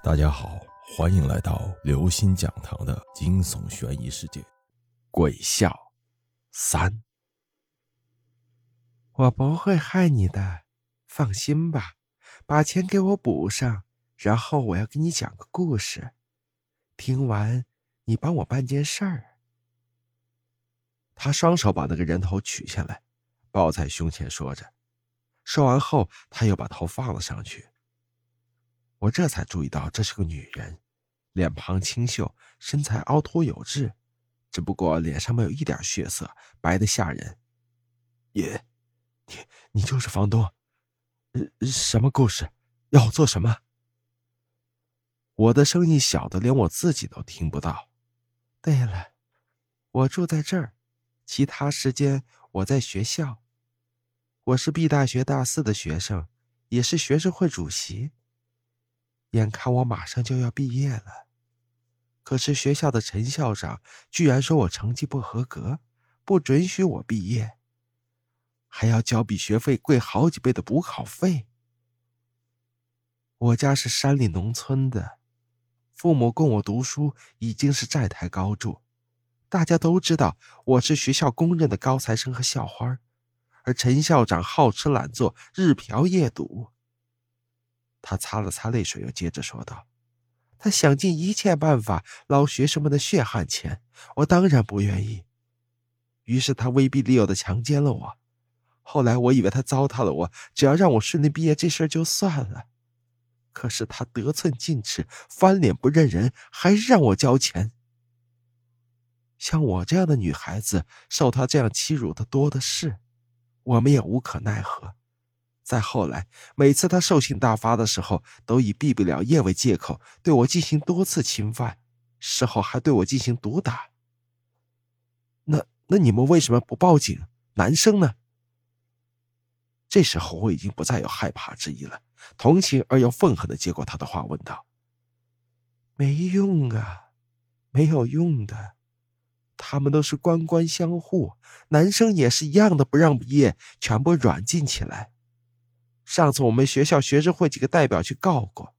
[0.00, 0.60] 大家好，
[0.96, 4.40] 欢迎来到刘心讲堂的惊悚悬疑世界，
[5.10, 5.76] 《鬼笑
[6.52, 6.90] 三》。
[9.14, 10.62] 我不会害你的，
[11.08, 11.94] 放心吧。
[12.46, 13.82] 把钱给我补上，
[14.16, 16.12] 然后我要给你讲个故事。
[16.96, 17.64] 听完，
[18.04, 19.38] 你帮我办件事儿。
[21.16, 23.02] 他双手把那个人头取下来，
[23.50, 24.72] 抱在胸前，说着。
[25.42, 27.67] 说完后，他又把头放了上去。
[28.98, 30.80] 我这才注意到这是个女人，
[31.32, 33.92] 脸庞清秀，身材凹凸有致，
[34.50, 37.38] 只不过脸上没有一点血色，白的吓人。
[38.32, 38.64] 爷，
[39.26, 39.34] 你
[39.72, 40.52] 你就是房东？
[41.60, 42.50] 什么故事？
[42.90, 43.58] 要我做什么？
[45.34, 47.90] 我的声音小的连我自己都听不到。
[48.60, 49.12] 对了，
[49.92, 50.74] 我住在这儿，
[51.24, 53.44] 其他时间我在学校。
[54.42, 56.26] 我是 B 大学大四的学生，
[56.70, 58.10] 也是学生会主席。
[59.30, 61.26] 眼看我马上就要毕业了，
[62.22, 65.80] 可是学校的陈校长居然说我成绩不合格，
[66.24, 67.58] 不准许我毕业，
[68.66, 71.46] 还要交比学费贵好几倍的补考费。
[73.36, 75.18] 我家是山里农村的，
[75.94, 78.80] 父母供我读书已经是债台高筑，
[79.48, 82.98] 大家都知道我是学校公认的高材生和校花，
[83.64, 86.72] 而陈校长好吃懒做，日嫖夜赌。
[88.00, 89.86] 他擦了擦泪水，又接着说道
[90.58, 93.82] ：“他想尽一切办法捞学生们的血汗钱，
[94.16, 95.24] 我当然不愿意。
[96.24, 98.18] 于是他威逼利诱的强奸了我。
[98.82, 102.64] 后来我以为他糟蹋了我，只要让我顺利毕业，这事儿就算了。
[103.52, 107.72] 可是他得寸进尺，翻脸不认人，还是让我交钱。
[109.36, 112.98] 像我这样的女孩子，受他这样欺辱的多的是，
[113.62, 114.94] 我们也无可奈何。”
[115.68, 121.76] 再后来，每次他兽性大发的时候，都以毕不了业为借口，对我进行多次侵犯，
[122.18, 123.90] 事后还对我进行毒打。
[125.44, 127.20] 那那你们为什么不报警？
[127.56, 128.14] 男生呢？
[129.90, 132.00] 这时候我已经不再有害怕之意了，
[132.38, 134.64] 同情而又愤恨的接过他的话，问道
[135.96, 137.10] ：“没用啊，
[137.70, 138.72] 没有用的，
[139.58, 141.34] 他们都是官官相护，
[141.68, 145.10] 男生也是一样的，不让毕业，全部软禁起来。”
[146.08, 148.74] 上次我们学校学生会几个代表去告过，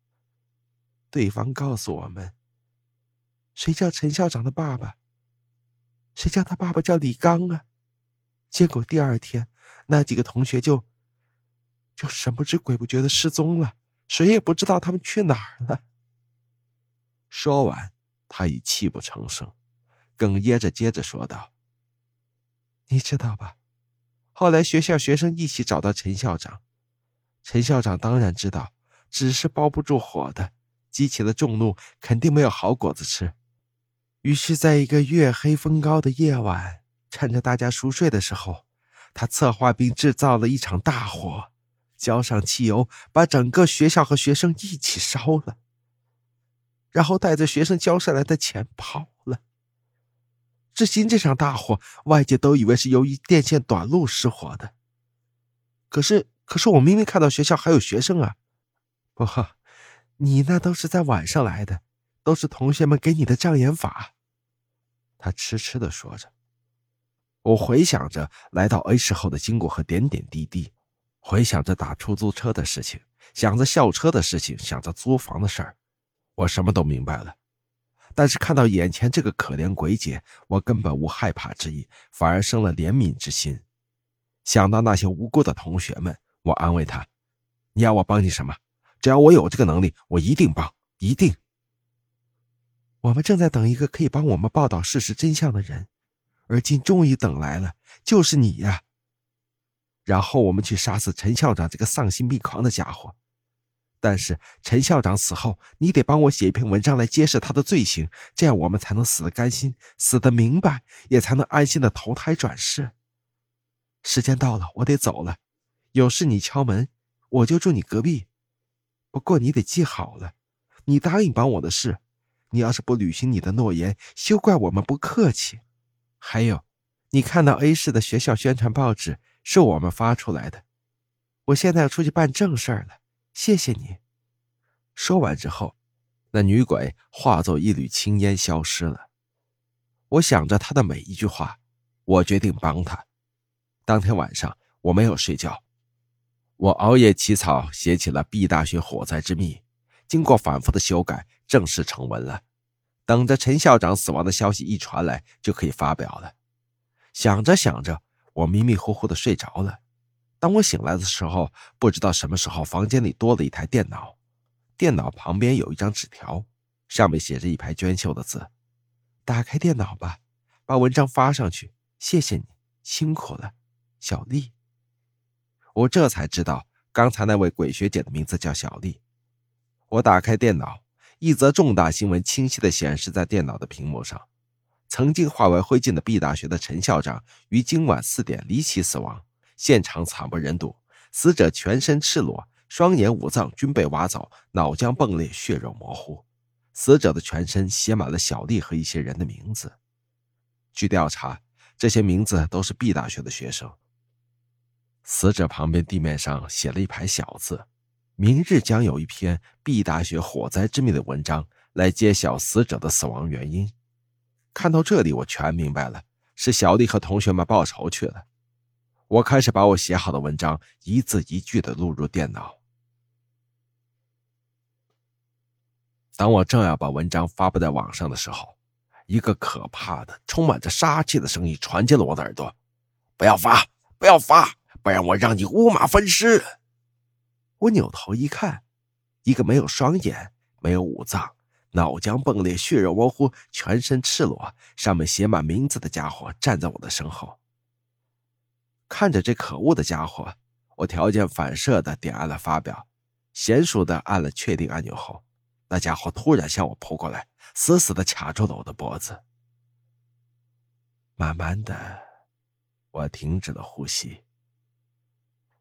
[1.11, 2.33] 对方告诉我们，
[3.53, 4.97] 谁叫陈校长的爸爸？
[6.15, 7.65] 谁叫他爸爸叫李刚啊？
[8.49, 9.47] 结果第二天，
[9.85, 10.83] 那几个同学就
[11.95, 13.75] 就神不知鬼不觉的失踪了，
[14.07, 15.83] 谁也不知道他们去哪儿了。
[17.29, 17.93] 说完，
[18.27, 19.53] 他已泣不成声，
[20.17, 21.53] 哽咽着接着说道
[22.89, 23.57] ：“你知道吧？
[24.31, 26.63] 后来学校学生一起找到陈校长。”
[27.41, 28.73] 陈校长当然知道，
[29.09, 30.51] 纸是包不住火的，
[30.91, 33.33] 激起了众怒，肯定没有好果子吃。
[34.21, 38.65] 于是，在一个月黑风高的夜晚，趁着大家熟睡的时候，
[39.13, 41.51] 他策划并制造了一场大火，
[41.97, 45.57] 浇上汽油，把整个学校和学生一起烧了，
[46.91, 49.39] 然后带着学生交上来的钱跑了。
[50.73, 54.73] 至今，这场大火外界都以为是由于电线短路失火的，
[55.89, 56.27] 可是。
[56.49, 58.35] 可是我明明看到学校还有学生啊！
[59.13, 59.23] 不，
[60.17, 61.81] 你那都是在晚上来的，
[62.23, 64.15] 都是同学们给你的障眼法。
[65.19, 66.33] 他痴痴的说着。
[67.43, 70.73] 我回想着来到 A 市后的经过和点点滴滴，
[71.19, 72.99] 回想着打出租车的事情，
[73.35, 75.77] 想着校车的事情，想着租房的事儿，
[76.33, 77.35] 我什么都明白了。
[78.15, 83.61] 但是看到眼前这个可怜鬼姐，我根本无害怕之意，反而生了怜悯之心。
[84.43, 86.17] 想到那些无辜的同学们。
[86.41, 87.07] 我安慰他
[87.73, 88.55] ：“你要我帮你什么？
[89.01, 91.35] 只要我有这个能力，我一定帮，一定。”
[93.01, 95.87] 我们正在等一个可以帮我们报道事实真相的人，
[96.47, 98.81] 而今终于等来了，就是你呀！
[100.03, 103.15] 然后我们去杀死陈校长这个丧心病狂的家伙。
[104.01, 112.91] 但是陈校长死后，你得帮我写一篇文章来揭示他的罪行，这样我们才能死得甘心，死得明白，也才能安心的投胎转世。
[114.03, 115.37] 时间到了，我得走了。
[115.93, 116.87] 有事你敲门，
[117.29, 118.27] 我就住你隔壁。
[119.11, 120.33] 不过你得记好了，
[120.85, 121.97] 你答应帮我的事，
[122.51, 125.61] 你要是不履行你的诺言，休怪我们不客气。
[126.19, 126.63] 还有，
[127.09, 130.63] 你看到 A 市的学校宣传报纸是我们发出来的。
[131.45, 133.01] 我现在要出去办正事儿了，
[133.33, 133.97] 谢谢你。
[134.93, 135.75] 说完之后，
[136.31, 139.09] 那女鬼化作一缕青烟消失了。
[140.09, 141.59] 我想着她的每一句话，
[142.05, 143.07] 我决定帮她。
[143.85, 145.63] 当天晚上，我没有睡觉。
[146.59, 149.61] 我熬夜起草，写起了 B 大学火灾之秘，
[150.09, 152.41] 经过反复的修改，正式成文了。
[153.05, 156.33] 等着陈校长死亡的消息一传来，就可以发表了。
[157.13, 158.01] 想着想着，
[158.33, 159.79] 我迷迷糊糊的睡着了。
[160.37, 164.17] 当我醒来的时候，不知道什么时候房间里多了一台电脑，
[164.75, 166.43] 电脑旁边有一张纸条，
[166.89, 168.51] 上面写着一排娟秀的字
[169.23, 170.17] ：“打开电脑吧，
[170.65, 171.73] 把文章发上去。
[171.99, 172.43] 谢谢你，
[172.83, 173.53] 辛苦了，
[174.01, 174.51] 小丽。”
[175.79, 178.99] 我这才知道，刚才那位鬼学姐的名字叫小丽。
[179.87, 180.83] 我打开电脑，
[181.19, 184.21] 一则重大新闻清晰地显示在电脑的屏幕上：
[184.89, 189.23] 曾经化为灰烬的 B 大学的陈校长于今晚四点离奇死亡。
[189.55, 190.75] 现场惨不忍睹，
[191.13, 196.25] 死者全身赤裸，双眼、五脏均被挖走，脑浆迸裂，血肉模糊。
[196.73, 199.71] 死者的全身写满了小丽和一些人的名字。
[200.73, 201.39] 据调查，
[201.77, 203.71] 这些名字都是 B 大学的学生。
[205.11, 207.65] 死者旁边地面上写了一排小字
[208.15, 213.73] ：“明日将有一篇 B 大学火灾之谜的文章来揭晓死者的死亡原因。”
[214.53, 216.03] 看到这里，我全明白了，
[216.35, 218.27] 是小丽和同学们报仇去了。
[219.07, 222.59] 我开始把我写好的文章一字一句的录入电脑。
[226.15, 228.59] 当我正要把文章发布在网上的时候，
[229.07, 232.55] 一个可怕的、充满着杀气的声音传进了我的耳朵
[233.17, 233.65] ：“不要发，
[233.97, 234.53] 不要发，
[234.89, 236.43] 不然我让你五马分尸！”
[237.59, 238.63] 我扭头一看，
[239.21, 241.35] 一个没有双眼、没有五脏、
[241.73, 247.39] 脑浆迸裂、血肉模糊、全身赤裸、上面写满名字的家伙站在我的身后。
[248.87, 250.33] 看着这可恶的家伙，
[250.77, 252.87] 我条件反射的点按了发表，
[253.35, 255.23] 娴熟的按了确定按钮后，
[255.67, 259.21] 那家伙突然向我扑过来，死死的卡住了我的脖子。
[261.13, 261.75] 慢慢的，
[262.89, 264.23] 我停止了呼吸。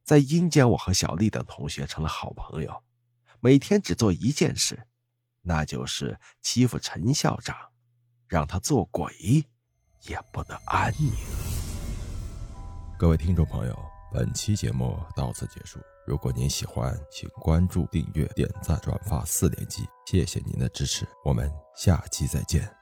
[0.09, 2.83] 在阴间，我和小丽等同学成了好朋友，
[3.41, 4.87] 每天只做一件事，
[5.43, 7.55] 那就是欺负陈校长，
[8.27, 9.13] 让他做鬼
[10.05, 11.13] 也不得安宁。
[12.99, 13.79] 各位听众朋友，
[14.11, 15.79] 本期节目到此结束。
[16.07, 21.07] 如果您喜欢，请关注、订阅、点赞、转发四连击，谢谢您的支持。
[21.23, 22.78] 我们下期再见。